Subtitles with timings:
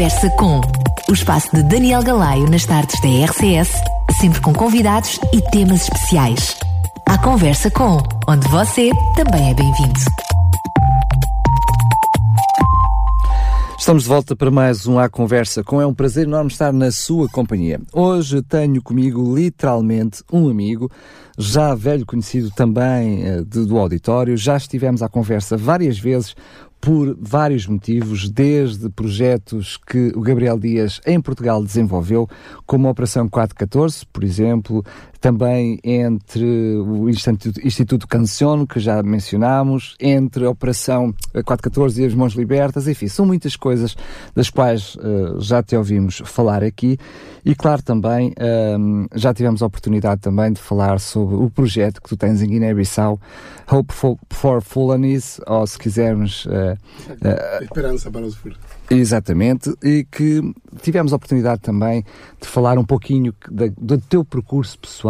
[0.00, 0.62] Conversa com
[1.10, 3.70] o espaço de Daniel Galaio nas tardes da RCS,
[4.18, 6.56] sempre com convidados e temas especiais.
[7.04, 10.00] A Conversa com, onde você também é bem-vindo.
[13.78, 15.82] Estamos de volta para mais um A Conversa com.
[15.82, 17.78] É um prazer enorme estar na sua companhia.
[17.92, 20.90] Hoje tenho comigo literalmente um amigo,
[21.38, 24.34] já velho conhecido também uh, de, do auditório.
[24.34, 26.34] Já estivemos à conversa várias vezes
[26.80, 32.28] por vários motivos, desde projetos que o Gabriel Dias em Portugal desenvolveu,
[32.64, 34.84] como a Operação 414, por exemplo,
[35.20, 42.14] também entre o Instituto, Instituto Canciono, que já mencionámos, entre a Operação 414 e as
[42.14, 43.96] Mãos Libertas, enfim, são muitas coisas
[44.34, 46.98] das quais uh, já te ouvimos falar aqui
[47.44, 48.34] e, claro, também
[48.78, 52.48] um, já tivemos a oportunidade também de falar sobre o projeto que tu tens em
[52.48, 53.20] Guiné-Bissau,
[53.70, 56.46] Hope for, for Fulanese, ou se quisermos...
[56.46, 56.76] Uh,
[57.10, 58.58] uh, Esperança para os fulos.
[58.90, 60.42] Exatamente, e que
[60.82, 62.04] tivemos a oportunidade também
[62.40, 65.09] de falar um pouquinho da, do teu percurso pessoal.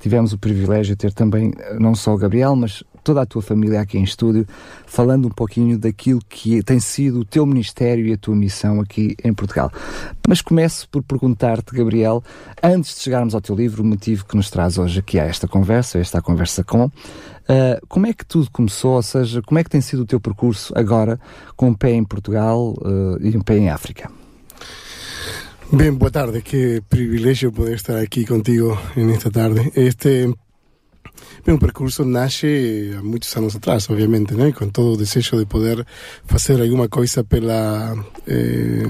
[0.00, 3.80] Tivemos o privilégio de ter também não só o Gabriel, mas toda a tua família
[3.80, 4.46] aqui em estúdio,
[4.86, 9.14] falando um pouquinho daquilo que tem sido o teu ministério e a tua missão aqui
[9.22, 9.70] em Portugal.
[10.26, 12.24] Mas começo por perguntar-te, Gabriel,
[12.62, 15.46] antes de chegarmos ao teu livro, o motivo que nos traz hoje aqui a esta
[15.46, 16.90] conversa, esta conversa com,
[17.44, 18.92] Uh, como é que tudo começou?
[18.92, 21.20] Ou seja, como é que tem sido o teu percurso agora
[21.54, 24.10] com um pé em Portugal uh, e um pé em África?
[25.72, 29.72] Bem, boa tarde, que privilégio poder estar aqui contigo nesta tarde.
[29.74, 30.32] Este
[31.44, 34.52] Bem, o percurso nasce há muitos anos atrás, obviamente, né?
[34.52, 35.84] com todo o desejo de poder
[36.26, 38.82] fazer alguma coisa pela, eh,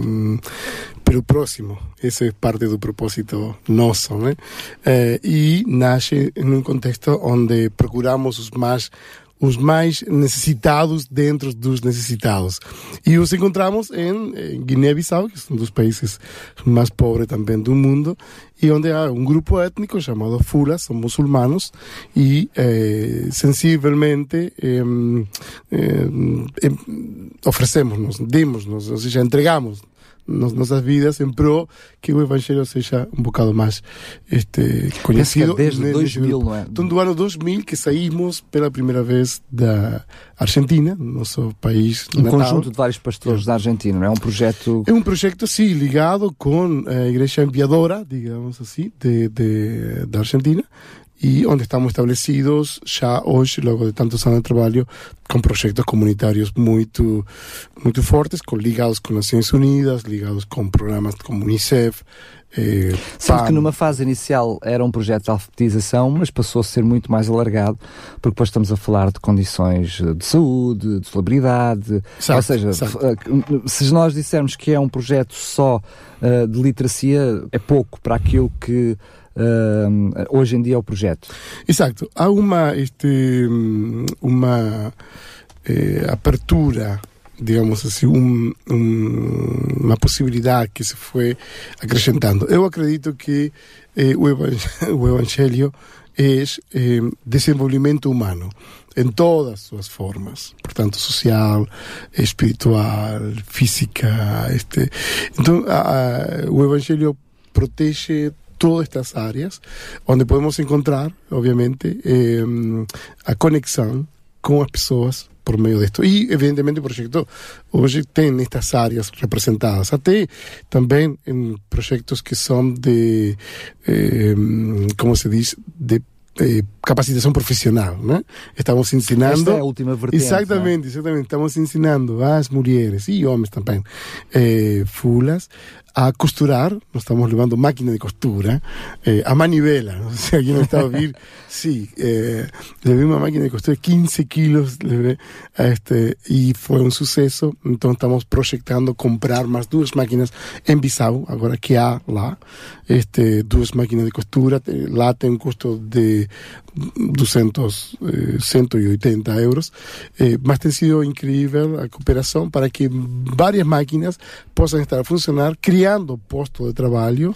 [1.04, 1.78] pelo próximo.
[2.02, 4.16] Esse é parte do propósito nosso.
[4.16, 4.36] Né?
[4.84, 8.90] Eh, e nasce em um contexto onde procuramos os mais
[9.40, 12.60] os mais necessitados dentro dos necessitados.
[13.06, 16.18] E os encontramos em, em Guiné-Bissau, que é um dos países
[16.64, 18.16] mais pobres também do mundo,
[18.62, 21.72] e onde há um grupo étnico chamado Fulas, são muçulmanos,
[22.16, 24.82] e eh, sensivelmente eh,
[25.72, 26.70] eh,
[27.44, 29.82] oferecemos-nos, dimos-nos, ou seja, entregamos
[30.26, 31.68] nossas vidas em pro
[32.00, 33.82] que o Evangelho seja um bocado mais
[34.30, 35.54] este, conhecido.
[35.54, 36.66] Desde 2000, não é?
[36.68, 40.04] Então, do ano 2000 que saímos pela primeira vez da
[40.38, 42.40] Argentina, nosso país Um natal.
[42.40, 43.46] conjunto de vários pastores é.
[43.46, 44.10] da Argentina, não é?
[44.10, 44.82] Um projeto...
[44.86, 50.64] É um projeto, sim, ligado com a Igreja Enviadora, digamos assim, de, de, da Argentina,
[51.24, 54.86] e onde estamos estabelecidos já hoje, logo de tantos anos de trabalho,
[55.26, 57.24] com projetos comunitários muito,
[57.82, 62.02] muito fortes, com, ligados com Nações Unidas, ligados com programas como Unicef.
[62.54, 66.84] Eh, Sendo que numa fase inicial era um projeto de alfabetização, mas passou a ser
[66.84, 67.78] muito mais alargado,
[68.20, 72.02] porque depois estamos a falar de condições de saúde, de celebridade.
[72.34, 73.14] Ou seja, eh,
[73.64, 75.80] se nós dissermos que é um projeto só
[76.20, 78.98] uh, de literacia, é pouco para aquilo que
[80.30, 81.28] hoje em dia o projeto.
[81.66, 82.08] Exato.
[82.14, 83.46] Há uma, este,
[84.20, 84.92] uma
[85.64, 87.00] eh, apertura
[87.40, 91.36] digamos assim, um, um, uma possibilidade que se foi
[91.80, 92.46] acrescentando.
[92.46, 93.52] Eu acredito que
[93.96, 95.74] eh, o, evangelho, o Evangelho
[96.16, 98.50] é eh, desenvolvimento humano
[98.96, 101.66] em todas as suas formas, portanto, social,
[102.16, 104.08] espiritual, física.
[104.54, 104.88] Este.
[105.38, 107.16] Então, a, a, o Evangelho
[107.52, 108.32] protege
[108.64, 109.60] todas estas áreas,
[110.06, 112.42] onde podemos encontrar, obviamente, eh,
[113.26, 114.08] a conexão
[114.40, 116.02] com as pessoas por meio disto.
[116.02, 117.28] E, evidentemente, o projeto
[117.70, 120.26] hoje tem estas áreas representadas, até
[120.70, 123.36] também em projetos que são de,
[123.86, 124.34] eh,
[124.96, 126.00] como se diz, de
[126.40, 128.22] eh, capacitação profissional, né?
[128.56, 129.40] Estamos ensinando.
[129.40, 130.22] Esta é a última vertente.
[130.22, 131.24] Exatamente, exatamente.
[131.24, 133.82] Estamos ensinando às mulheres e homens também,
[134.32, 135.48] eh, fulas,
[135.94, 138.60] a costurar, nós estamos levando máquina de costura,
[139.06, 141.14] eh, a manivela, não se alguém está a ouvir,
[141.48, 142.48] sí, eh,
[142.84, 145.16] levei uma máquina de costura, 15 quilos levei
[145.56, 150.32] a este, e foi um sucesso, então estamos projetando comprar mais duas máquinas
[150.66, 152.36] em Bissau, agora que há lá,
[152.88, 156.28] este, duas máquinas de costura, lá tem um custo de
[156.96, 159.72] 200, eh, 180 euros,
[160.18, 164.18] eh, mas tem sido incrível a cooperação para que várias máquinas
[164.54, 167.34] possam estar a funcionar, criando postos de trabalho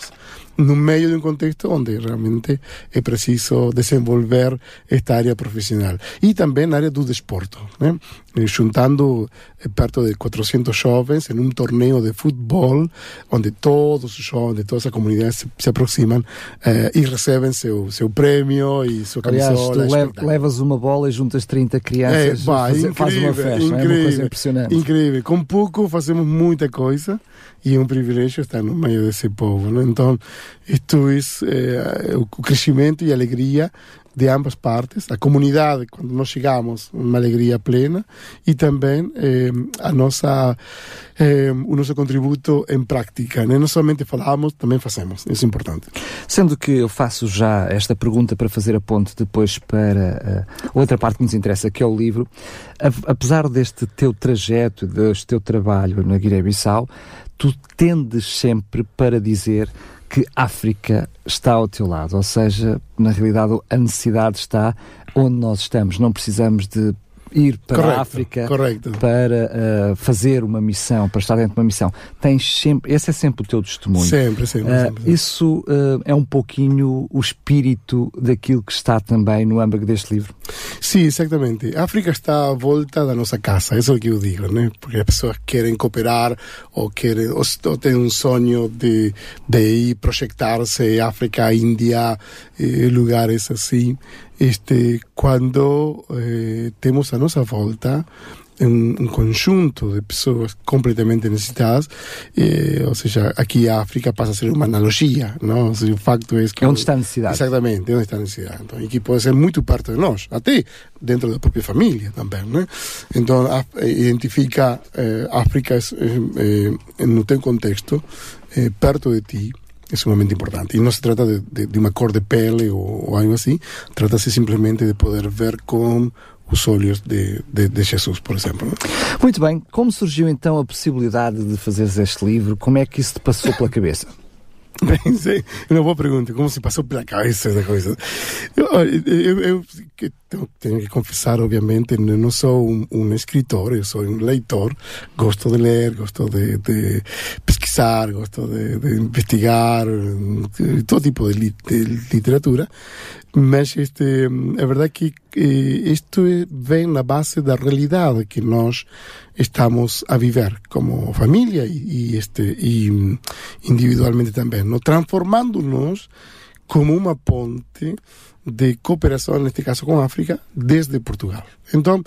[0.58, 2.60] no meio de um contexto onde realmente
[2.92, 4.58] é preciso desenvolver
[4.90, 5.96] esta área profissional.
[6.20, 7.96] E também na área do desporto, né?
[8.44, 9.28] juntando
[9.74, 12.88] perto de 400 jovens em um torneio de futebol,
[13.30, 16.24] onde todos os jovens de toda essa comunidade se, se aproximam
[16.64, 19.84] eh, e recebem seu, seu prêmio e sua camisola.
[19.84, 23.34] Aliás, tu levas uma bola e juntas 30 crianças, é, pá, faz, incrível, faz uma
[23.34, 24.74] festa, incrível, é uma coisa impressionante.
[24.74, 27.20] Incrível, com pouco fazemos muita coisa
[27.64, 29.70] e é um privilégio estar no meio desse povo.
[29.70, 29.82] Né?
[29.82, 30.18] Então,
[30.66, 32.28] isto é, é o
[33.02, 33.70] e a alegria
[34.18, 38.04] de ambas partes, a comunidade, quando nós chegamos, uma alegria plena,
[38.44, 40.56] e também eh, a nossa,
[41.16, 43.46] eh, o nosso contributo em prática.
[43.46, 43.56] Né?
[43.56, 45.24] Não somente falamos, também fazemos.
[45.30, 45.86] Isso é importante.
[46.26, 50.98] Sendo que eu faço já esta pergunta para fazer a ponte depois para uh, outra
[50.98, 52.26] parte que nos interessa, que é o livro,
[53.06, 56.88] apesar deste teu trajeto, deste teu trabalho na Guiné-Bissau,
[57.36, 59.70] tu tendes sempre para dizer
[60.08, 64.74] que África está ao teu lado, ou seja, na realidade a necessidade está
[65.14, 65.98] onde nós estamos.
[65.98, 66.94] Não precisamos de
[67.32, 68.90] ir para correcto, a África correcto.
[68.92, 71.92] para uh, fazer uma missão, para estar dentro de uma missão.
[72.20, 74.04] Tens sempre, esse é sempre o teu testemunho.
[74.04, 74.72] Sempre, sempre.
[74.72, 79.84] Uh, sempre, Isso uh, é um pouquinho o espírito daquilo que está também no âmago
[79.84, 80.34] deste livro.
[80.80, 81.76] Sim, exatamente.
[81.76, 84.70] A África está à volta da nossa casa, isso é o que eu digo, né?
[84.80, 86.36] Porque as pessoas querem cooperar
[86.72, 89.12] ou querem ou, ou têm um sonho de,
[89.48, 92.18] de ir projetar-se África, Índia,
[92.90, 93.96] lugares assim
[94.38, 98.04] este, quando eh, temos a nossa volta
[98.60, 101.88] um, um, conjunto de pessoas completamente necessitadas,
[102.36, 105.74] eh, ou seja, aqui a África passa a ser uma analogia, não?
[105.74, 106.64] Seja, o facto é que...
[106.64, 107.34] É onde está a necessidade.
[107.34, 108.62] Exatamente, é onde está a necessidade.
[108.62, 110.64] Então, e que pode ser muito perto de nós, até
[111.00, 112.66] dentro da própria família também, né?
[113.14, 118.02] Então, a, identifica eh, África eh, eh, no teu contexto,
[118.56, 119.52] eh, perto de ti,
[119.90, 120.76] é sumamente importante.
[120.76, 123.58] E não se trata de, de, de uma cor de pele ou, ou algo assim,
[123.94, 126.10] trata-se simplesmente de poder ver com
[126.50, 128.72] os olhos de, de, de, Jesus, por exemplo.
[129.22, 129.62] Muito bem.
[129.70, 132.56] Como surgiu então a possibilidade de fazeres este livro?
[132.56, 134.06] Como é que isso te passou pela cabeça?
[135.18, 136.32] Sei, uma boa pergunta.
[136.32, 137.96] Como se passou pela cabeça essa coisa?
[138.56, 139.64] Eu, eu, eu,
[140.30, 144.74] eu tenho que confessar, obviamente, não sou um, um, escritor, eu sou um leitor.
[145.16, 147.02] Gosto de ler, gosto de, de
[147.44, 149.86] pesquisar, gosto de, de, investigar,
[150.86, 152.68] todo tipo de, de literatura.
[153.36, 154.26] Mas este,
[154.60, 158.86] a verdade é que isto vem na base da realidade que nós
[159.36, 162.88] estamos a viver como família e, e este, e
[163.64, 164.80] individualmente também, no?
[164.80, 166.08] transformando-nos
[166.66, 167.94] como uma ponte
[168.50, 171.44] de cooperação, neste caso com a África, desde Portugal.
[171.72, 172.02] Então,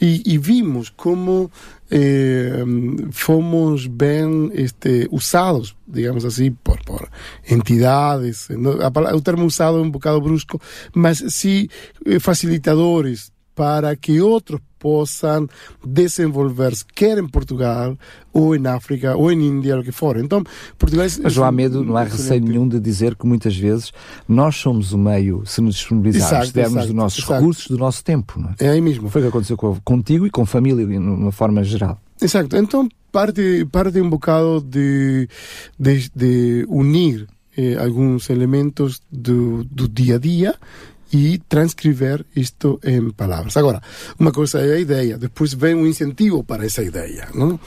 [0.00, 1.50] e, e vimos como
[1.90, 2.64] eh,
[3.12, 7.08] fomos bem este, usados, digamos assim, por, por
[7.48, 8.48] entidades.
[8.50, 10.60] No, a, o termo usado é um bocado brusco,
[10.94, 11.68] mas sim
[12.04, 15.48] eh, facilitadores para que outros possam
[15.84, 17.96] desenvolver-se, quer em Portugal,
[18.32, 20.18] ou em África, ou em Índia, o que for.
[20.18, 20.44] Então,
[20.78, 21.06] Portugal...
[21.22, 23.92] Mas não há medo, não há receio nenhum de dizer que muitas vezes
[24.28, 27.40] nós somos o meio, se nos disponibilizarmos, dermos dos nossos exato.
[27.40, 28.38] recursos, do nosso tempo.
[28.38, 28.66] Não é?
[28.66, 29.08] é aí mesmo.
[29.08, 31.98] Foi o que aconteceu contigo e com a família, de uma forma geral.
[32.20, 32.56] Exato.
[32.56, 35.26] Então, parte, parte um bocado de,
[35.80, 37.26] de, de unir
[37.56, 40.54] eh, alguns elementos do, do dia a dia
[41.12, 43.56] e transcrever isto em palavras.
[43.56, 43.80] Agora,
[44.18, 47.28] uma coisa é a ideia, depois vem um incentivo para essa ideia.
[47.34, 47.58] Não?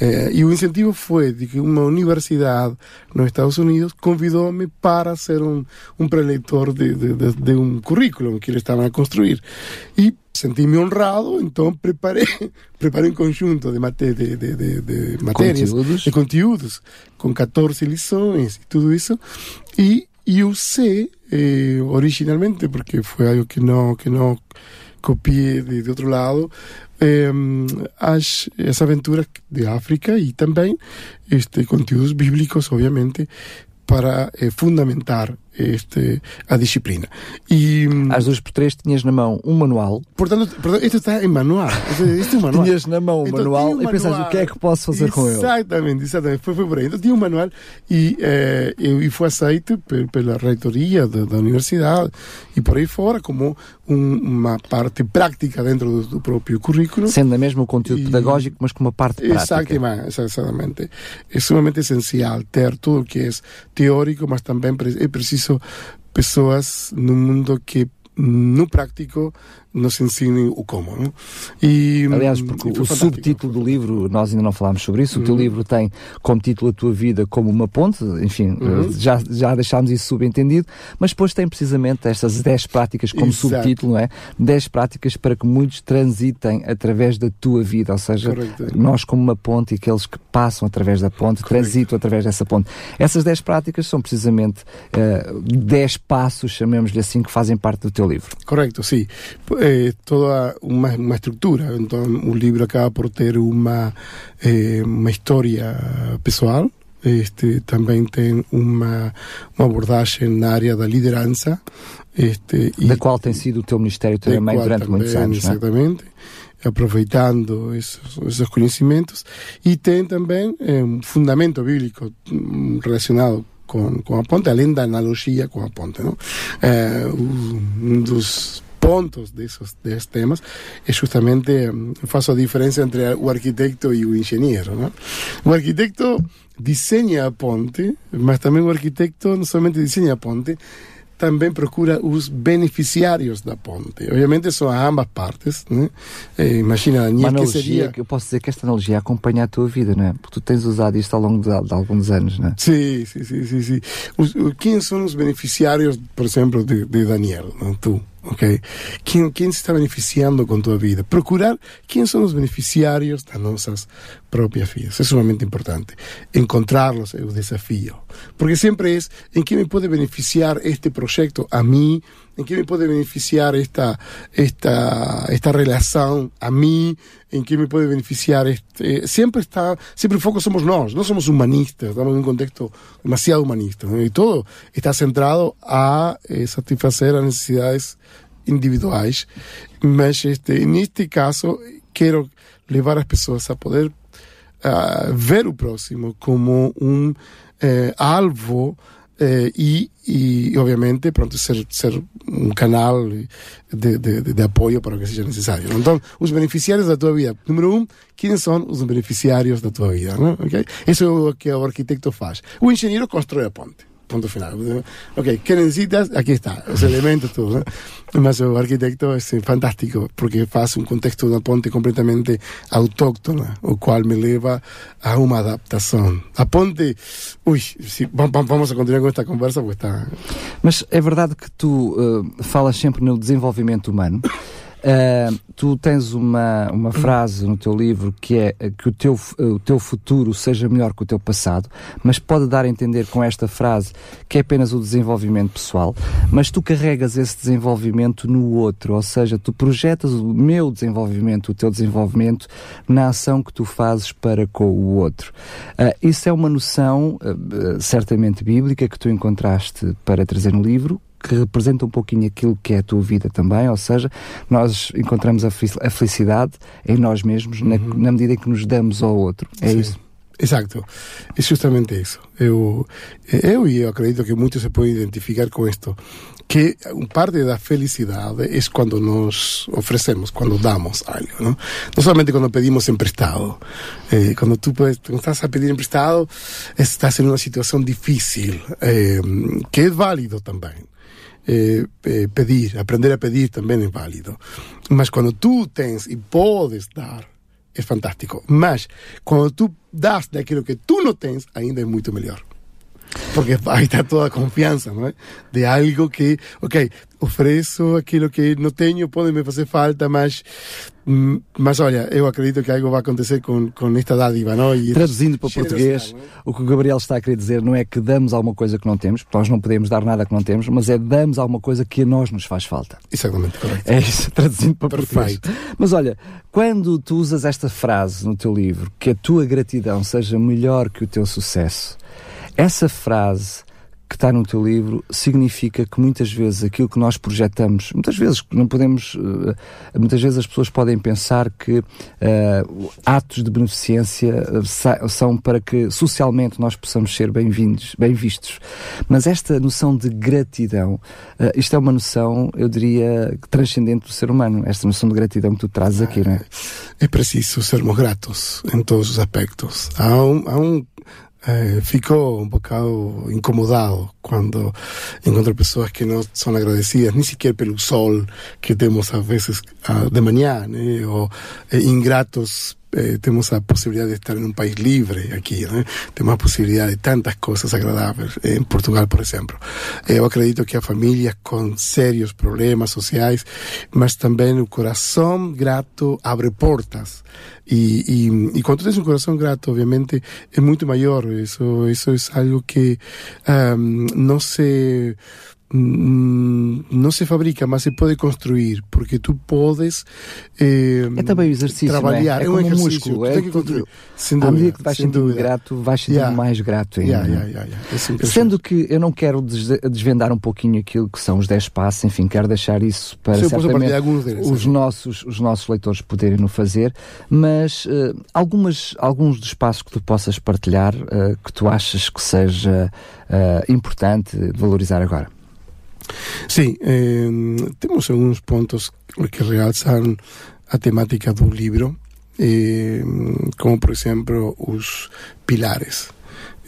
[0.00, 2.76] Eh, e o incentivo foi de que uma universidade
[3.14, 5.64] nos Estados Unidos convidou-me para ser um,
[5.98, 9.42] um preleitor de, de, de, de um currículo que eles estavam a construir.
[9.96, 12.26] E senti-me honrado, então preparei,
[12.78, 16.02] preparei um conjunto de, mate, de, de, de, de matérias, conteúdos.
[16.02, 16.82] de conteúdos,
[17.18, 19.18] com 14 lições e tudo isso,
[19.78, 24.38] e e usei eh, originalmente, porque foi algo que não, que não
[25.00, 26.50] copiei de, de outro lado,
[27.00, 27.30] eh,
[27.98, 30.76] as, as aventuras de África e também
[31.30, 33.28] este, conteúdos bíblicos, obviamente,
[33.86, 37.08] para eh, fundamentar este, a disciplina.
[37.50, 40.02] E, Às duas por três tinhas na mão um manual.
[40.16, 41.68] Portanto, portanto isto está em manual.
[42.18, 42.64] Isto é um manual.
[42.64, 45.26] tinhas na mão um então, manual, e pensaste o que é que posso fazer com
[45.26, 45.38] ele.
[45.38, 46.42] Exatamente, exatamente.
[46.42, 46.86] Foi, foi por aí.
[46.86, 47.50] Então tinha um manual
[47.90, 49.78] e, eh, e foi aceito
[50.12, 52.10] pela reitoria da, da, universidade
[52.56, 53.56] e por aí fora como
[53.88, 57.08] um, uma parte prática dentro do, do, próprio currículo.
[57.08, 59.74] Sendo mesmo o conteúdo e, pedagógico, mas com uma parte prática.
[59.74, 60.90] Exatamente, exatamente.
[61.32, 63.30] É sumamente essencial ter tudo o que é
[63.74, 65.45] teórico, mas também é preciso
[66.12, 69.34] pessoas no mundo que no prático
[69.76, 70.96] nos ensinem o como.
[70.96, 71.12] Não?
[71.62, 75.22] E, Aliás, porque o subtítulo do livro, nós ainda não falámos sobre isso, uhum.
[75.22, 75.40] o teu uhum.
[75.40, 75.92] livro tem
[76.22, 78.90] como título a tua vida como uma ponte, enfim, uhum.
[78.92, 80.66] já, já deixámos isso subentendido,
[80.98, 83.48] mas depois tem precisamente estas 10 práticas como Exato.
[83.48, 84.08] subtítulo, não é?
[84.38, 88.66] 10 práticas para que muitos transitem através da tua vida, ou seja, Correcto.
[88.74, 91.48] nós como uma ponte e aqueles que passam através da ponte, Correcto.
[91.48, 92.70] transitam através dessa ponte.
[92.98, 97.90] Essas 10 práticas são precisamente uh, eh, 10 passos, chamemos-lhe assim, que fazem parte do
[97.90, 98.34] teu livro.
[98.46, 99.06] Correcto, sim
[99.66, 101.76] eh, toda uma, uma estrutura.
[101.76, 103.92] Então, o livro acaba por ter uma,
[104.40, 105.76] eh, uma história
[106.22, 106.70] pessoal,
[107.04, 109.12] este, também tem uma,
[109.58, 111.60] uma abordagem na área da liderança.
[112.16, 115.38] Este, da e, qual tem sido o teu ministério também durante também, muitos anos.
[115.38, 116.04] Exatamente.
[116.64, 119.24] Aproveitando esses, esses, conhecimentos.
[119.64, 124.84] E tem também eh, um fundamento bíblico mm, relacionado com, com a ponte, além da
[124.84, 126.02] analogia com a ponte.
[126.02, 126.16] Não?
[127.12, 130.40] Um dos pontos desses, desses temas
[130.86, 131.52] é justamente
[132.06, 134.76] faço a diferença entre o arquiteto e o engenheiro.
[134.76, 134.92] Não?
[135.44, 136.24] O arquiteto
[136.58, 140.56] desenha a ponte, mas também o arquiteto não somente desenha a ponte,
[141.18, 144.04] também procura os beneficiários da ponte.
[144.04, 145.64] Obviamente são ambas partes.
[145.68, 145.88] Né?
[146.38, 147.92] imagina, Daniel, Uma que seria...
[147.96, 150.12] eu posso dizer que esta analogia acompanha a tua vida, não é?
[150.12, 152.54] Porque tu tens usado isto ao longo de, de alguns anos, não é?
[152.58, 153.44] Sim, sim, sim.
[153.44, 153.80] sim, sim.
[154.16, 157.54] Os, quem são os beneficiários, por exemplo, de, de Daniel?
[157.60, 157.74] Não?
[157.74, 158.60] Tu ok?
[159.04, 161.04] Quem, quem se está beneficiando com tua vida?
[161.04, 163.88] Procurar quem são os beneficiários das nossas
[164.30, 165.00] próprias vidas.
[165.00, 165.94] É sumamente importante.
[166.34, 167.96] Encontrá-los é o desafio.
[168.36, 168.98] Porque sempre é
[169.34, 172.02] em que me pode beneficiar este projeto a mim,
[172.38, 173.98] em que me pode beneficiar esta,
[174.32, 176.96] esta, esta relação a mim,
[177.32, 181.28] em que me pode beneficiar este, sempre está, sempre o foco somos nós, não somos
[181.28, 182.70] humanistas, estamos em um contexto
[183.02, 187.96] demasiado humanista, e todo está centrado a eh, as necessidades
[188.46, 189.26] individuais,
[189.82, 191.58] mas este, neste caso
[191.92, 192.30] quero
[192.68, 197.14] levar as pessoas a poder uh, ver o próximo como um uh,
[197.96, 198.76] alvo
[199.18, 203.28] eh, y, y, obviamente pronto ser, ser un canal
[203.70, 205.70] de, de, de, apoyo para lo que sea necesario.
[205.70, 207.34] Entonces, los beneficiarios de tu vida.
[207.46, 210.16] Número uno, ¿quiénes son los beneficiarios de tu vida?
[210.18, 210.64] Okay?
[210.84, 212.42] Eso es lo que el arquitecto hace.
[212.60, 213.84] O ingeniero construye a ponte.
[214.06, 214.84] Punto final.
[215.16, 216.10] Ok, ¿qué necesitas?
[216.16, 217.62] Aquí está, los elementos, todo.
[218.14, 218.52] ¿no?
[218.52, 222.38] O arquitecto é fantástico porque faz um contexto da ponte completamente
[222.70, 224.62] autóctona, o qual me leva
[225.02, 226.22] a uma adaptação.
[226.36, 226.96] A ponte,
[227.44, 230.06] ui, si, vamos a continuar com esta conversa porque está.
[230.62, 234.22] Mas é verdade que tu uh, falas sempre no desenvolvimento humano.
[234.86, 239.58] Uh, tu tens uma, uma frase no teu livro que é que o teu, o
[239.58, 241.68] teu futuro seja melhor que o teu passado,
[242.04, 243.92] mas pode dar a entender com esta frase
[244.28, 245.92] que é apenas o desenvolvimento pessoal,
[246.30, 251.54] mas tu carregas esse desenvolvimento no outro, ou seja, tu projetas o meu desenvolvimento, o
[251.54, 252.46] teu desenvolvimento
[252.88, 255.32] na ação que tu fazes para com o outro.
[255.72, 261.00] Uh, isso é uma noção uh, certamente bíblica que tu encontraste para trazer no livro,
[261.22, 264.10] que representa um pouquinho aquilo que é a tua vida também, ou seja,
[264.48, 266.52] nós encontramos a, felicidade
[266.86, 267.68] em nós mesmos uhum.
[267.68, 269.48] na, na, medida em que nos damos ao outro.
[269.60, 269.80] É Sim.
[269.80, 270.06] isso?
[270.38, 270.84] Exato,
[271.34, 272.20] é justamente isso.
[272.38, 272.86] Eu,
[273.42, 275.96] eu e eu acredito que muitos se podem identificar com isto,
[276.46, 276.76] que
[277.12, 281.56] parte da felicidade é quando nos oferecemos, quando damos algo, não?
[281.96, 283.58] Não somente quando pedimos emprestado.
[284.12, 284.72] Eh, quando tu
[285.16, 286.28] estás a pedir emprestado,
[286.78, 289.20] estás em uma situação difícil, eh,
[289.72, 290.85] que é válido também.
[291.48, 294.36] Eh, eh, pedir, aprender a pedir también es válido.
[294.90, 297.28] Mas cuando tú tens y podes dar,
[297.72, 298.42] es fantástico.
[298.48, 298.88] Mas
[299.22, 302.42] cuando tú das daquilo que tú no tens, ainda é muito melhor.
[303.34, 305.14] Porque aí está toda a confiança, não é?
[305.52, 310.42] De algo que, ok, ofereço aquilo que não tenho, pode me fazer falta, mas
[311.56, 314.74] mas olha, eu acredito que algo vai acontecer com, com esta dádiva, não?
[314.74, 316.40] E Traduzindo para português, é?
[316.44, 318.86] o que o Gabriel está a querer dizer não é que damos alguma coisa que
[318.88, 321.60] não temos, porque nós não podemos dar nada que não temos, mas é damos alguma
[321.60, 322.98] coisa que a nós nos faz falta.
[323.12, 323.88] Exatamente, correto.
[323.88, 325.42] É isso, traduzindo para Perfeito.
[325.42, 325.74] português.
[325.78, 326.18] Mas olha,
[326.50, 331.04] quando tu usas esta frase no teu livro, que a tua gratidão seja melhor que
[331.04, 331.96] o teu sucesso,
[332.56, 333.65] essa frase
[334.08, 338.42] que está no teu livro significa que muitas vezes aquilo que nós projetamos, muitas vezes
[338.52, 339.54] não podemos, uh,
[339.98, 345.90] muitas vezes as pessoas podem pensar que uh, atos de beneficência uh, são para que
[345.90, 348.60] socialmente nós possamos ser bem-vindos, bem vistos.
[349.08, 351.00] Mas esta noção de gratidão,
[351.54, 355.60] isto é uma noção, eu diria, transcendente do ser humano, esta noção de gratidão que
[355.60, 356.40] tu trazes aqui, não é?
[357.00, 359.90] É preciso sermos gratos em todos os aspectos.
[359.98, 360.86] Há um, há um
[361.46, 364.74] eh, ficou um bocado incomodado quando
[365.24, 368.26] encontro pessoas que não são agradecidas nem sequer pelo sol
[368.60, 369.62] que temos às vezes
[370.10, 371.06] de manhã, né?
[371.06, 371.30] ou
[371.70, 375.84] eh, ingratos eh, temos a possibilidade de estar em um país livre aqui, né?
[376.12, 379.56] temos a possibilidade de tantas coisas agradáveis em Portugal, por exemplo.
[380.08, 383.46] Eu acredito que a família com sérios problemas sociais,
[383.92, 387.22] mas também o coração grato abre portas.
[387.68, 390.22] E, e, e quando tens um coração grato, obviamente,
[390.56, 391.24] é muito maior.
[391.26, 392.96] Isso, isso é algo que
[393.76, 400.04] um, não se Mm, não se fabrica, mas se pode construir, porque tu podes
[400.60, 402.44] eh, é também o exercício, trabalhar, é?
[402.44, 403.84] é, é um exercício, músculo, é que construir.
[404.16, 406.36] Sem dúvida, à medida que vais sentindo grato, vais sentindo yeah.
[406.36, 407.12] mais grato ainda.
[407.12, 407.68] Yeah, yeah,
[408.22, 412.04] é Sendo que eu não quero desvendar um pouquinho aquilo que são os 10 passos,
[412.04, 416.94] enfim, quero deixar isso para certamente deles, os, nossos, os nossos leitores poderem no fazer,
[417.28, 422.22] mas uh, algumas, alguns dos passos que tu possas partilhar uh, que tu achas que
[422.22, 422.90] seja
[423.28, 425.35] uh, importante valorizar agora.
[426.48, 427.28] Sí, eh,
[427.78, 428.92] temos algúns pontos
[429.30, 430.16] que realzan
[430.68, 431.96] a temática do libro,
[432.38, 433.02] eh,
[433.58, 435.10] como por exemplo os
[435.46, 436.10] pilares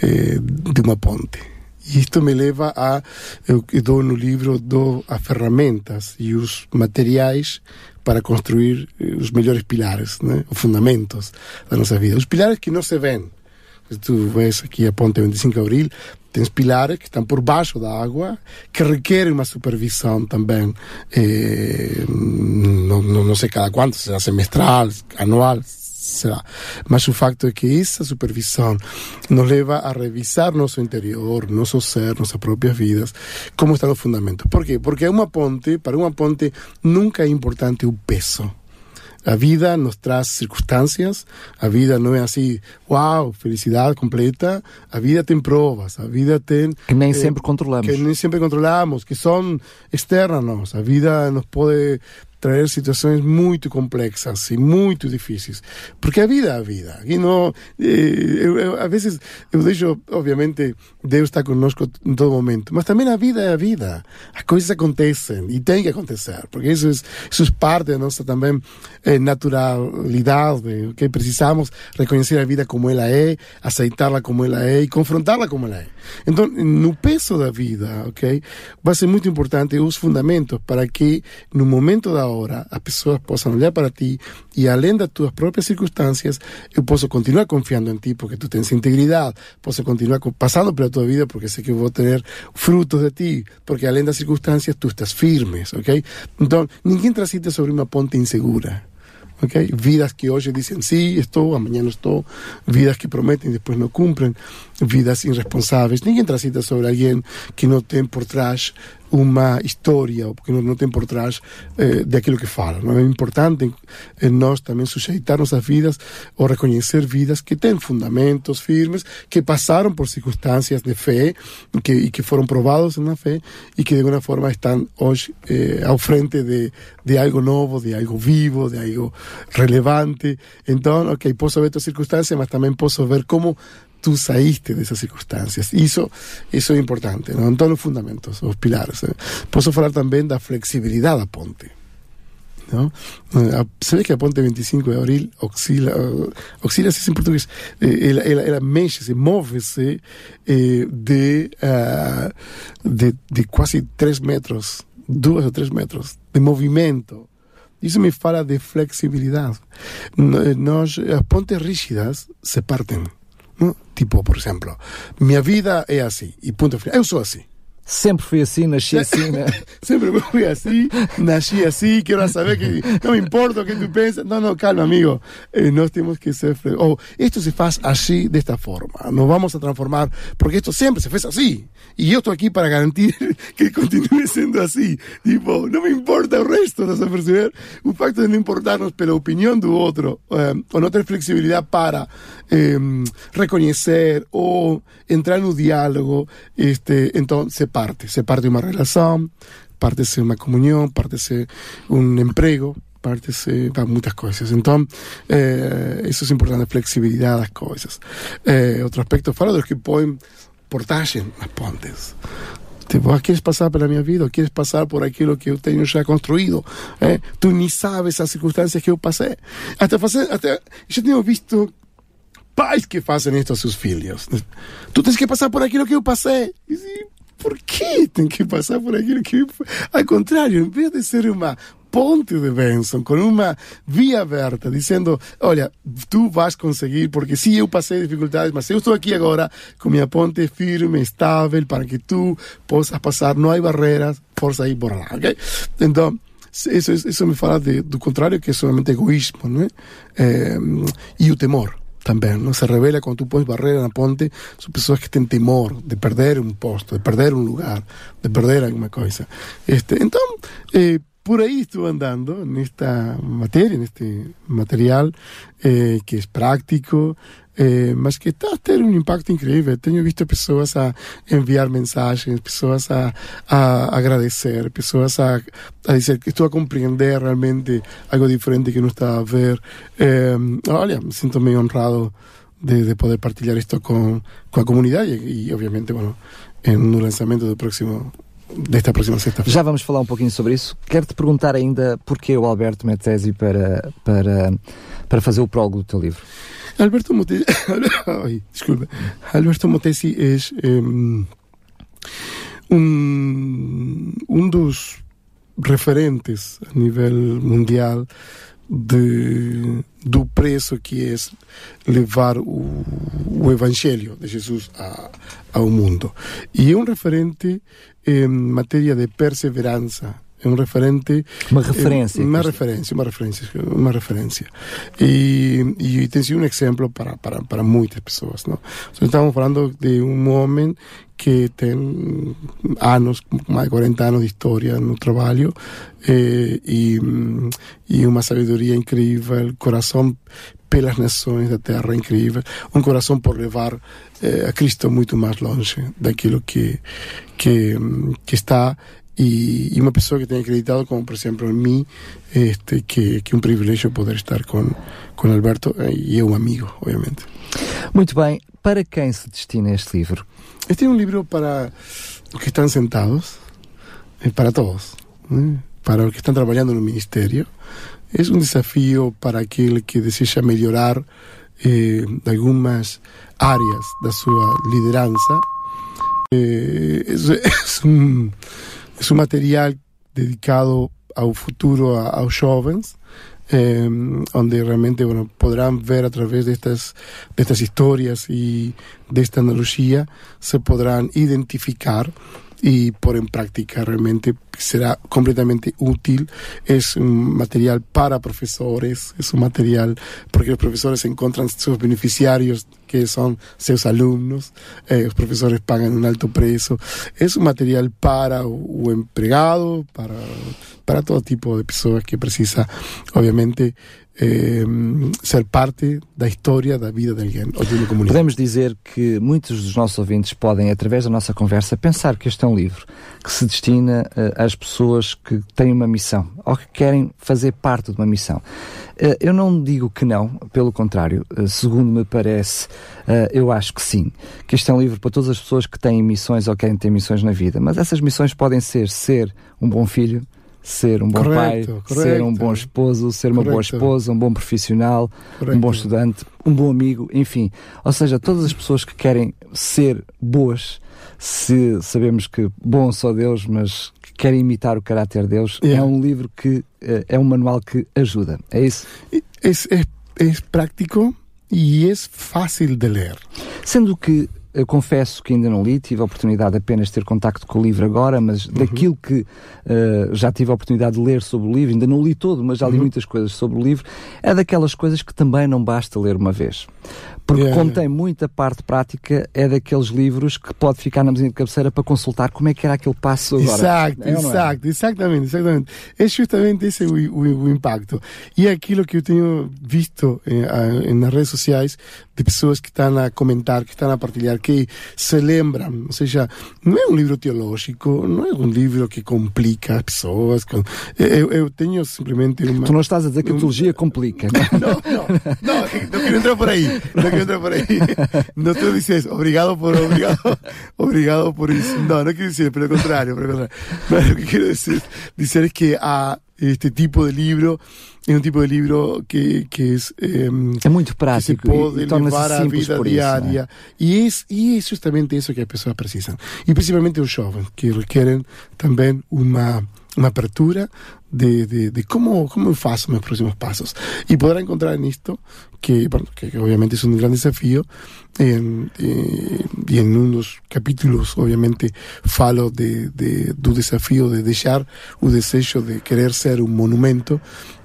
[0.01, 1.59] eh, de unha ponte.
[1.89, 3.01] E isto me leva a,
[3.49, 7.65] eu dou no livro, dou as ferramentas e os materiais
[8.05, 10.45] para construir eh, os melhores pilares, né?
[10.51, 11.33] os fundamentos
[11.69, 12.17] da nossa vida.
[12.17, 13.31] Os pilares que não se ven.
[14.01, 15.89] Tu ves aqui a ponte 25 de Abril,
[16.33, 18.39] tens pilares que estão por baixo da água,
[18.73, 20.75] que requerem uma supervisão também,
[21.13, 26.43] eh, não, não, não sei cada quanto, será semestral, anual, será.
[26.89, 28.77] Mas o facto é que essa supervisão
[29.29, 33.15] nos leva a revisar nosso interior, nosso ser, nossas próprias vidas,
[33.57, 34.47] como estão os fundamentos.
[34.51, 34.79] Por quê?
[34.79, 38.51] Porque uma ponte, para uma ponte, nunca é importante o peso.
[39.27, 41.27] A vida nos traz circunstâncias,
[41.61, 44.63] a vida não é assim, uau, felicidade completa.
[44.91, 46.73] A vida tem provas, a vida tem.
[46.87, 47.87] Que nem eh, sempre controlamos.
[47.87, 49.61] Que nem sempre controlamos, que são
[49.93, 50.75] externas a nós.
[50.75, 52.01] A vida nos pode
[52.41, 55.63] trazer situações muito complexas e muito difíceis.
[56.01, 57.01] Porque a vida é a vida.
[57.05, 59.21] E não, eh, eu, eu, às vezes
[59.53, 63.57] eu deixo, obviamente, Deus está conosco em todo momento, mas também a vida é a
[63.57, 64.05] vida.
[64.33, 68.25] As coisas acontecem e tem que acontecer, porque isso é, isso é parte da nossa
[68.25, 68.61] também
[69.05, 70.87] eh, naturalidade.
[70.91, 71.09] Okay?
[71.09, 75.79] Precisamos reconhecer a vida como ela é, aceitá-la como ela é e confrontá-la como ela
[75.79, 75.87] é.
[76.27, 78.43] Então, no peso da vida, ok,
[78.83, 83.53] vai ser muito importante os fundamentos para que no momento da hora as pessoas possam
[83.53, 84.19] olhar para ti
[84.57, 86.39] e além das tuas próprias circunstâncias,
[86.75, 91.07] eu posso continuar confiando em ti porque tu tens integridade, posso continuar passando pela tua
[91.07, 92.23] vida porque sei que eu vou ter
[92.55, 96.03] frutos de ti, porque além das circunstâncias tu estás firmes, ok?
[96.41, 98.83] Então, ninguém transita sobre uma ponte insegura.
[99.43, 99.71] Okay?
[99.73, 102.25] Vidas que hoje dizem sim, estou, amanhã não estou,
[102.67, 104.35] vidas que prometem e depois não cumprem,
[104.81, 106.03] vidas irresponsáveis.
[106.03, 107.23] Ninguém transita sobre alguém
[107.55, 108.75] que não tem por trás
[109.11, 111.41] uma história, porque não, não tem por trás
[111.77, 112.81] eh, daquilo que fala.
[112.81, 113.73] Não é importante
[114.21, 115.99] eh, nós também sujeitar nossas vidas
[116.37, 121.35] ou reconhecer vidas que têm fundamentos firmes, que passaram por circunstâncias de fé
[121.83, 123.41] que, e que foram provados na fé
[123.77, 126.73] e que de alguma forma estão hoje eh, ao frente de,
[127.05, 129.13] de algo novo, de algo vivo, de algo
[129.51, 130.39] relevante.
[130.67, 133.57] Então, ok, posso ver estas circunstâncias, mas também posso ver como
[134.01, 135.73] tú saíste de esas circunstancias.
[135.75, 136.11] Iso,
[136.53, 137.55] iso é importante, non?
[137.55, 139.03] Entón, os fundamentos, os pilares.
[139.05, 139.15] Eh?
[139.51, 141.79] Posso falar tamén da flexibilidade da ponte.
[142.73, 142.93] ¿no?
[143.35, 145.93] Eh, se ve que a ponte 25 de abril oscila,
[146.63, 147.49] oscila en portugués,
[147.81, 150.01] eh, ela, mexe-se, move-se
[150.47, 152.29] eh, de, uh,
[152.85, 157.29] de, de quase 3 metros, 2 ou 3 metros de movimento.
[157.81, 159.59] Isso me fala de flexibilidade.
[160.17, 163.05] Nós, as pontes rígidas se partem.
[163.61, 163.77] ¿no?
[163.99, 164.79] Tipo, por exemplo,
[165.19, 166.99] minha vida é assim e ponto final.
[166.99, 167.43] Eu sou assim.
[167.89, 169.47] Sempre fui assim, nasci assim, né?
[169.81, 174.27] Sempre fui assim, nasci assim, quero saber que não me importa o que tu pensas.
[174.27, 175.23] Não, não, calma, amigo.
[175.55, 176.55] Eh, nós temos que ser.
[176.77, 179.11] Ou oh, isto se faz assim, desta forma.
[179.11, 181.65] Nos vamos a transformar, porque isto sempre se fez assim.
[181.97, 183.17] E eu estou aqui para garantir
[183.57, 184.99] que continue sendo assim.
[185.25, 187.55] Tipo, não me importa o resto, não se perceber?
[187.83, 192.07] O facto de não importarnos pela opinião do outro, eh, ou não ter flexibilidade para
[192.51, 192.79] eh,
[193.33, 199.31] reconhecer ou entrar no diálogo, este, então se parte, se parte uma relação,
[199.79, 201.47] parte-se uma comunhão, parte-se
[201.89, 204.51] um emprego, parte-se para muitas coisas.
[204.53, 204.87] Então,
[205.29, 208.01] eh, isso é importante, a flexibilidade das coisas.
[208.45, 210.19] Eh, outro aspecto, falo dos que põem
[210.69, 212.15] portagem nas pontes.
[213.13, 216.03] Ah, queres passar pela minha vida, ou queres passar por aquilo que eu tenho já
[216.05, 216.65] construído.
[217.01, 217.21] Eh?
[217.39, 219.37] Tu nem sabes as circunstâncias que eu passei.
[219.79, 220.59] Até fazer, até,
[220.89, 221.73] já tenho visto
[222.59, 224.29] pais que fazem isto a seus filhos.
[224.93, 226.53] Tu tens que passar por aquilo que eu passei.
[226.69, 227.07] E,
[227.39, 229.47] por que tem que passar por aquilo que.
[229.93, 231.57] Ao contrário, em vez de ser uma
[231.89, 235.71] ponte de bênção, com uma via aberta, dizendo: Olha,
[236.11, 240.09] tu vais conseguir, porque sim, eu passei dificuldades, mas eu estou aqui agora com minha
[240.09, 245.09] ponte firme, estável, para que tu possas passar, não há barreiras, força aí, bora lá,
[245.13, 245.37] ok?
[245.81, 246.19] Então,
[246.53, 249.69] isso, isso me fala de, do contrário, que é somente egoísmo, né?
[250.17, 250.59] É,
[251.21, 254.99] e o temor também, não se revela quando tu pões barreira na ponte, são pessoas
[254.99, 257.85] que têm temor de perder um posto, de perder um lugar,
[258.23, 259.29] de perder alguma coisa.
[259.67, 260.27] Este, então,
[260.73, 265.13] eh, por ahí estuve andando en esta materia, en este material
[265.63, 267.19] eh, que es práctico,
[267.59, 269.77] eh, mas que está a ter um impacto incrível.
[269.77, 270.95] Tenho visto pessoas a
[271.31, 273.13] enviar mensagens, pessoas a,
[273.49, 275.43] a agradecer, pessoas a,
[275.89, 279.61] a dizer que estou a compreender realmente algo diferente que não estava a ver.
[279.99, 280.37] Eh,
[280.69, 282.15] olha, me sinto meio honrado
[282.63, 286.17] de, de, poder partilhar isto com, com a comunidade e, e obviamente, bueno,
[286.65, 288.13] no lançamento do próximo
[288.57, 289.55] desta próxima sexta-feira.
[289.55, 290.77] Já vamos falar um pouquinho sobre isso.
[290.87, 294.53] Quero-te perguntar ainda porquê o Alberto Metesi para, para,
[295.09, 296.23] para fazer o prólogo do teu livro.
[296.79, 297.45] Alberto Motesi,
[298.25, 298.89] Ai, desculpa.
[299.35, 300.17] Alberto Motesi
[300.63, 300.69] é
[302.71, 304.99] um, um dos
[305.65, 308.07] referentes a nível mundial
[308.69, 311.15] de, do preço que é
[311.91, 312.85] levar o,
[313.27, 315.11] o Evangelho de Jesus a,
[315.53, 316.13] ao mundo.
[316.55, 317.63] E é um referente
[318.07, 321.25] em matéria de perseverança, é um referente.
[321.51, 324.47] Uma referência uma referência uma referência uma referência.
[325.01, 328.59] E, e tem sido um exemplo para, para, para muitas pessoas não?
[329.01, 330.75] Estamos falando de um homem
[331.17, 332.37] que tem
[332.81, 335.53] anos mais de 40 anos de história no trabalho
[336.07, 337.01] eh, e,
[337.89, 340.17] e uma sabedoria incrível coração
[340.71, 343.75] pelas nações da terra incrível um coração por levar
[344.23, 346.79] eh, a Cristo muito mais longe daquilo que
[347.37, 347.77] que,
[348.25, 348.77] que está
[349.19, 351.87] e, e, uma pessoa que tem acreditado, como por exemplo em mim,
[352.35, 354.71] este, que, que é um privilégio poder estar com,
[355.17, 357.25] com Alberto e é um amigo, obviamente.
[357.93, 358.41] Muito bem.
[358.63, 360.27] Para quem se destina este livro?
[360.69, 361.73] Este é um livro para
[362.35, 363.39] os que estão sentados,
[364.35, 364.95] para todos,
[365.31, 365.59] né?
[365.83, 367.47] para os que estão trabalhando no ministério.
[368.13, 371.03] É um desafio para aquele que deseja melhorar
[371.65, 373.01] eh, algumas
[373.39, 375.41] áreas da sua liderança.
[376.33, 378.31] Eh, é, um
[378.99, 379.79] es un material
[380.15, 382.97] dedicado ao futuro, a, aos jovens,
[383.51, 383.89] eh,
[384.33, 386.95] onde realmente bueno, podrán ver a través de estas,
[387.35, 388.75] de estas historias y
[389.11, 390.07] de esta analogía,
[390.39, 392.13] se podrán identificar
[392.61, 396.29] y por en práctica realmente será completamente útil.
[396.65, 399.97] Es un material para profesores, es un material
[400.31, 404.53] porque los profesores encuentran sus beneficiarios que son sus alumnos,
[404.89, 406.79] eh, los profesores pagan un alto precio.
[407.17, 410.15] Es un material para o empregado, para,
[410.85, 412.67] para todo tipo de personas que precisa,
[413.15, 413.75] obviamente,
[414.21, 414.65] eh,
[415.23, 418.15] ser parte da história da vida de alguém ou de uma comunidade.
[418.15, 422.45] Podemos dizer que muitos dos nossos ouvintes podem, através da nossa conversa, pensar que este
[422.45, 422.85] é um livro
[423.23, 427.93] que se destina uh, às pessoas que têm uma missão ou que querem fazer parte
[427.93, 428.39] de uma missão.
[428.39, 432.67] Uh, eu não digo que não, pelo contrário, uh, segundo me parece,
[433.33, 434.13] eu acho que sim,
[434.47, 436.91] que este é um livro para todas as pessoas que têm missões ou querem ter
[436.91, 440.27] missões na vida, mas essas missões podem ser ser um bom filho,
[440.69, 445.11] ser um bom pai, ser um bom esposo, ser uma boa esposa, um bom profissional,
[445.41, 447.51] um bom estudante, um bom amigo, enfim.
[447.83, 450.79] Ou seja, todas as pessoas que querem ser boas,
[451.19, 455.83] se sabemos que bom só Deus, mas que querem imitar o caráter de Deus, yeah.
[455.83, 458.39] é um livro que eh, é um manual que ajuda.
[458.51, 458.87] É isso?
[459.11, 459.81] É, é,
[460.29, 461.17] é prático
[461.51, 463.17] e é fácil de ler.
[463.65, 467.47] Sendo que eu confesso que ainda não li, tive a oportunidade apenas de ter contacto
[467.47, 468.55] com o livro agora, mas uhum.
[468.55, 472.15] daquilo que uh, já tive a oportunidade de ler sobre o livro, ainda não li
[472.15, 472.81] todo, mas já li uhum.
[472.81, 473.85] muitas coisas sobre o livro,
[474.23, 476.67] é daquelas coisas que também não basta ler uma vez.
[477.27, 477.61] Porque yeah.
[477.61, 481.71] como tem muita parte prática, é daqueles livros que pode ficar na mesinha de cabeceira
[481.71, 483.53] para consultar como é que era aquele passo agora.
[483.53, 484.13] Exato, é, é?
[484.15, 484.69] exato, é?
[484.69, 485.73] exatamente, exatamente.
[485.99, 488.01] É justamente esse o, o, o, impacto.
[488.35, 491.77] E é aquilo que eu tenho visto eh, nas redes sociais
[492.19, 496.29] de pessoas que estão a comentar, que estão a partilhar, que se lembram, ou seja,
[496.65, 500.45] não é um livro teológico, não é um livro que complica as pessoas.
[500.99, 502.67] Eu, eu, tenho simplesmente uma...
[502.67, 504.59] Tu não estás a dizer que a teologia complica, não?
[504.59, 505.07] não, não,
[505.43, 506.83] não, não quero entrar por aí.
[506.95, 507.67] Não entra por ahí.
[508.35, 510.39] No tú dices, obrigado por, obrigado,
[510.77, 511.79] obrigado por eso.
[511.79, 513.57] No, no quiero decir, pero lo contrario, pero lo contrario.
[513.89, 514.83] Pero lo que quiero decir,
[515.17, 517.59] decir es que a, este tipo de livro
[518.07, 520.27] é um tipo de livro que, que é,
[520.65, 523.49] é muito prático que se pode e, levar à vida diária.
[523.79, 526.17] Isso, e, é, e é justamente isso que as pessoas precisam.
[526.47, 528.25] E principalmente os jovens, que requerem
[528.57, 529.63] também uma,
[529.97, 530.71] uma apertura
[531.11, 533.75] de, de, de cómo, cómo faço mis próximos pasos.
[534.09, 535.19] Y podrá encontrar en esto,
[535.61, 537.65] que, bueno, que, que obviamente es un gran desafío,
[538.19, 541.73] en, eh, y en unos capítulos, obviamente,
[542.05, 544.67] falo de, de, desafío de deixar
[545.01, 547.21] o desejo de querer ser un monumento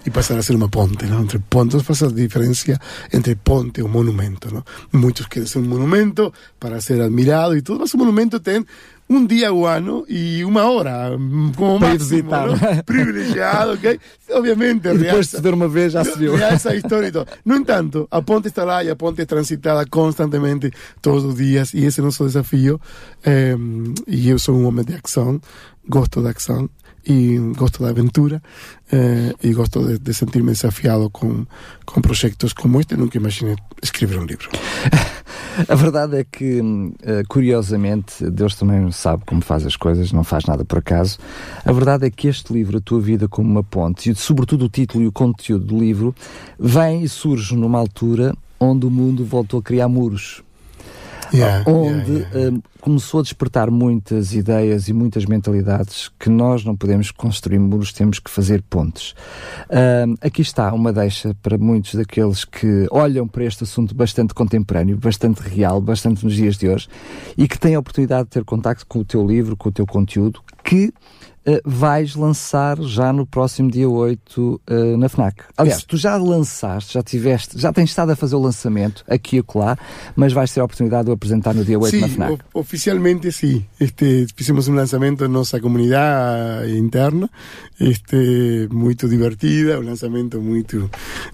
[0.06, 1.20] y pasar a ser una ponte, ¿no?
[1.20, 2.80] Entre pontes pasa la diferencia
[3.12, 4.66] entre ponte o monumento, ¿no?
[4.92, 8.68] Muchos quieren ser un monumento para ser admirado y todo, mas un monumento ten
[9.08, 11.12] un día guano y una hora,
[11.56, 12.56] como máximo, ¿no?
[12.86, 14.00] privilegiado, ok?
[14.36, 16.36] Obviamente, e depois de ver uma vez já se viu.
[16.38, 17.28] essa história e todo.
[17.46, 21.74] No entanto, a ponte está lá e a ponte é transitada constantemente todos os dias
[21.74, 22.80] e esse é o nosso desafio.
[23.26, 23.56] Eh,
[24.08, 25.39] e eu sou um homem de ação,
[25.88, 26.69] gosto da ação
[27.06, 28.41] e gosto da aventura
[28.91, 31.46] eh, e gosto de, de sentir-me desafiado com,
[31.86, 32.96] com projetos como este.
[32.96, 34.50] Nunca imaginei escrever um livro.
[35.69, 36.62] A verdade é que,
[37.04, 41.19] eh, curiosamente, Deus também sabe como faz as coisas, não faz nada por acaso.
[41.63, 44.69] A verdade é que este livro, A Tua Vida como uma Ponte, e sobretudo o
[44.69, 46.15] título e o conteúdo do livro,
[46.60, 50.41] vem e surge numa altura onde o mundo voltou a criar muros.
[51.34, 52.58] Yeah, onde yeah, yeah.
[52.58, 57.91] Uh, começou a despertar muitas ideias e muitas mentalidades que nós não podemos construir muros,
[57.91, 59.15] temos que fazer pontes.
[59.69, 64.98] Uh, aqui está uma deixa para muitos daqueles que olham para este assunto bastante contemporâneo,
[64.98, 66.88] bastante real, bastante nos dias de hoje
[67.38, 69.88] e que têm a oportunidade de ter contacto com o teu livro, com o teu
[69.88, 70.93] conteúdo, que
[71.46, 75.44] Uh, vais lançar já no próximo dia 8 uh, na FNAC.
[75.58, 75.88] Aliás, Isso.
[75.88, 79.78] tu já lançaste, já tiveste, já tens estado a fazer o lançamento aqui e acolá,
[80.16, 82.40] mas vais ter a oportunidade de o apresentar no dia 8 sí, na FNAC.
[82.54, 83.66] oficialmente sim.
[83.80, 87.30] Este, fizemos um lançamento na nossa comunidade interna,
[87.80, 90.90] este, muito divertida, um lançamento muito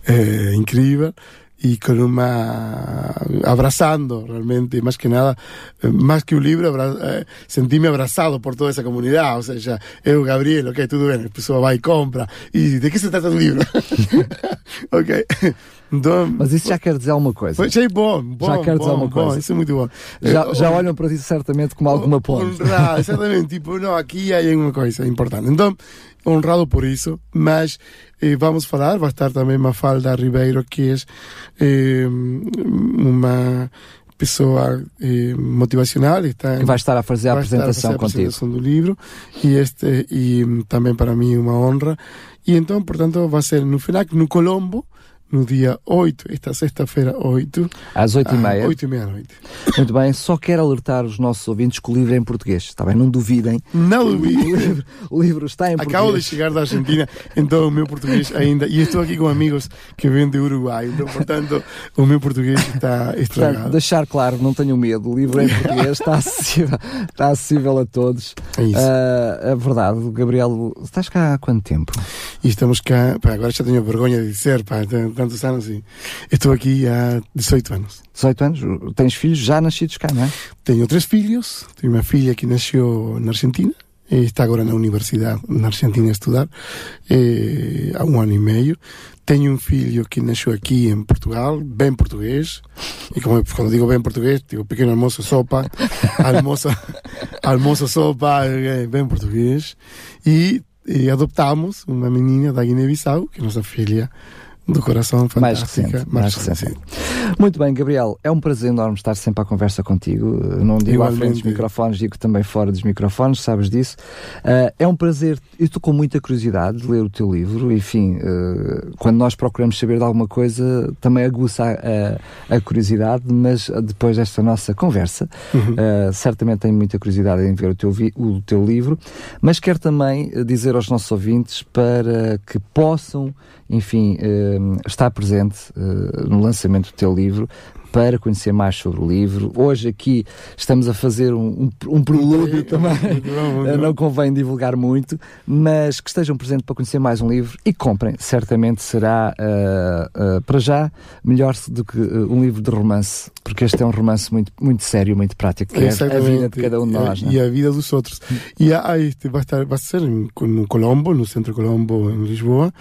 [0.08, 1.14] eh, incrível.
[1.62, 5.38] Y con una abrazando realmente más que nada
[5.82, 9.38] eh, más que un libro abra, eh, sentirme abrazado por toda esa comunidad.
[9.38, 12.28] O sea ya eu Gabriel ok tudo bem a pessoa vai e compra.
[12.54, 13.60] E de que se trata o livro
[14.92, 15.26] ok.
[15.92, 17.68] Então, mas isso já quer dizer alguma coisa.
[17.68, 19.30] Já é bom, bom já quer dizer bom, alguma coisa.
[19.32, 19.90] bom, isso é muito bom.
[20.22, 22.62] Já, já olham para isso certamente como alguma ponte.
[22.62, 25.50] honrado, exatamente tipo não aqui há uma coisa importante.
[25.50, 25.76] Então
[26.26, 27.80] honrado por isso mas
[28.22, 30.96] eh, vamos falar, vai estar também Mafalda Ribeiro, que é
[31.60, 33.72] eh, uma
[34.18, 38.04] pessoa eh, motivacional está que vai estar a fazer a apresentação a fazer contigo.
[38.04, 38.98] a apresentação do livro.
[39.42, 41.98] E este e também para mim uma honra.
[42.46, 44.86] E então portanto vai ser no FENAC no Colombo
[45.32, 47.70] no dia 8, esta sexta-feira, 8.
[47.94, 48.68] Às 8 e meia.
[48.68, 49.30] 8 e meia noite.
[49.78, 52.86] Muito bem, só quero alertar os nossos ouvintes que o livro é em português, está
[52.86, 52.96] bem?
[52.96, 53.62] Não duvidem.
[53.74, 54.54] Não duvidem.
[54.54, 56.04] O livro, o livro está em Acabo português.
[56.04, 58.68] Acabo de chegar da Argentina, então o meu português ainda.
[58.68, 61.64] E estou aqui com amigos que vêm de Uruguai, então, portanto,
[61.96, 63.54] o meu português está estragado.
[63.56, 67.78] Portanto, deixar claro, não tenham medo, o livro é em português, está acessível, está acessível
[67.78, 68.34] a todos.
[68.58, 68.80] É isso.
[68.80, 71.92] Uh, a verdade, Gabriel, estás cá há quanto tempo?
[72.44, 74.78] E estamos cá, pá, agora já tenho vergonha de dizer, pá,
[75.20, 75.84] tantos anos e
[76.32, 78.02] estou aqui há 18 anos.
[78.14, 78.60] 18 anos?
[78.96, 80.32] Tens filhos já nascidos cá, não é?
[80.64, 83.74] Tenho três filhos, tenho uma filha que nasceu na Argentina,
[84.10, 86.48] está agora na universidade na Argentina a estudar
[87.10, 88.78] eh, há um ano e meio.
[89.26, 92.62] Tenho um filho que nasceu aqui em Portugal, bem português.
[93.14, 95.70] E como, quando digo bem português, digo pequeno almoço, sopa,
[96.24, 96.70] almoço,
[97.44, 99.76] almoço, sopa, eh, bem português.
[100.26, 104.10] E, e adoptamos uma menina da Guiné-Bissau, que é nossa filha
[104.72, 105.42] do coração fantástica.
[105.42, 106.06] Mais recente.
[106.10, 106.78] Mais recente.
[107.38, 110.26] Muito bem, Gabriel, é um prazer enorme estar sempre à conversa contigo.
[110.64, 111.16] Não digo Igualmente.
[111.16, 113.96] à frente dos microfones, digo também fora dos microfones, sabes disso.
[114.40, 118.18] Uh, é um prazer, eu estou com muita curiosidade de ler o teu livro, enfim,
[118.18, 123.70] uh, quando nós procuramos saber de alguma coisa, também aguça a, a, a curiosidade, mas
[123.84, 125.74] depois desta nossa conversa, uhum.
[125.74, 128.98] uh, certamente tenho muita curiosidade em ver o teu, o teu livro,
[129.42, 133.34] mas quero também dizer aos nossos ouvintes para que possam
[133.70, 137.48] enfim, uh, está presente uh, no lançamento do teu livro
[137.92, 139.52] para conhecer mais sobre o livro.
[139.56, 142.94] Hoje aqui estamos a fazer um, um, um prelúdio também,
[143.80, 148.16] não convém divulgar muito, mas que estejam presentes para conhecer mais um livro e comprem.
[148.20, 150.92] Certamente será, uh, uh, para já,
[151.24, 155.16] melhor do que um livro de romance, porque este é um romance muito, muito sério,
[155.16, 157.22] muito prático, que é a vida de cada um de nós.
[157.22, 157.46] E, é?
[157.46, 158.20] a vida dos outros.
[158.60, 162.74] E há, este, vai, estar, vai ser no Colombo, no Centro Colombo, em Lisboa,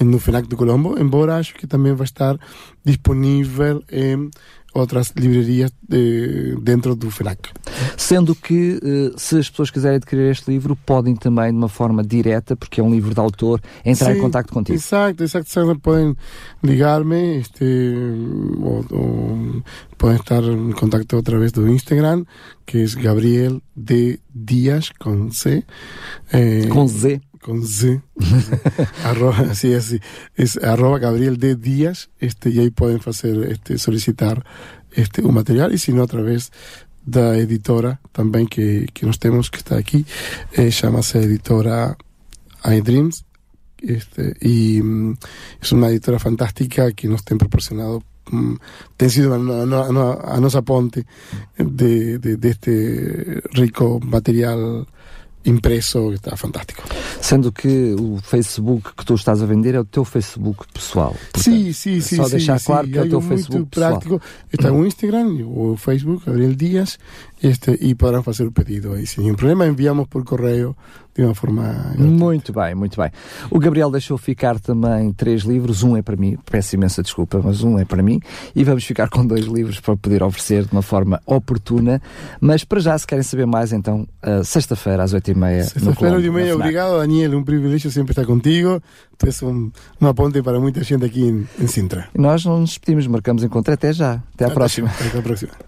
[0.00, 2.38] no FENAC de Colombo, embora acho que também vai estar
[2.84, 4.30] disponível em
[4.74, 7.50] outras livrarias de, dentro do FENAC.
[7.96, 12.02] Sendo que, eh, se as pessoas quiserem adquirir este livro, podem também, de uma forma
[12.04, 14.76] direta, porque é um livro de autor, entrar Sí, em contato contigo.
[14.78, 15.48] Exacto, exacto.
[15.48, 15.80] exacto.
[15.80, 16.16] Pueden
[16.62, 19.62] ligarme, este, o, o
[19.96, 22.24] pueden estar en contacto a través de Instagram,
[22.64, 24.20] que es Gabriel D.
[24.32, 25.64] Díaz con C.
[26.32, 27.20] eh, Com Z.
[27.40, 28.02] con Z,
[29.04, 30.00] arroba, así, así,
[30.34, 31.56] es arroba Gabriel D.
[31.56, 34.44] Díaz, este, y ahí pueden hacer, este, solicitar
[34.92, 36.52] este, un material, y si no, a través
[37.04, 40.04] da editora también que, que nos tenemos que está aquí,
[40.52, 41.96] eh, llámase editora
[42.64, 43.24] iDreams,
[43.78, 45.16] este, y mm,
[45.62, 48.54] es una editora fantástica que nos ten proporcionado mm,
[49.08, 51.06] sido a, a, a, a nosa ponte
[51.56, 54.86] de, de, de este rico material
[55.48, 56.82] impreso que está fantástico.
[57.20, 61.14] Sendo que o Facebook que tu estás a vender é o teu Facebook pessoal.
[61.32, 62.16] Portanto, sí, sí, sí.
[62.16, 63.92] Só sí, deixar sí, claro que é o teu muito Facebook pessoal.
[63.92, 64.22] práctico.
[64.52, 66.98] Está en Instagram o Facebook, Gabriel Díaz,
[67.40, 69.66] este, y podrán hacer un pedido ahí sin ningún problema.
[69.66, 70.76] Enviamos por correo
[71.22, 71.92] de uma forma.
[71.96, 73.10] Muito bem, muito bem.
[73.50, 77.62] O Gabriel deixou ficar também três livros, um é para mim, peço imensa desculpa, mas
[77.62, 78.20] um é para mim,
[78.54, 82.00] e vamos ficar com dois livros para poder oferecer de uma forma oportuna.
[82.40, 84.06] Mas para já, se querem saber mais, então,
[84.44, 85.64] sexta-feira às oito e meia.
[85.64, 86.54] Sexta-feira, Colombo, oito e meia.
[86.54, 87.36] Obrigado, Daniel.
[87.36, 88.80] Um privilégio sempre estar contigo.
[89.16, 92.08] Tu és um, uma ponte para muita gente aqui em, em Sintra.
[92.14, 94.22] E nós não nos despedimos, marcamos encontro até já.
[94.34, 94.88] Até à próxima.
[94.88, 95.67] Até a próxima.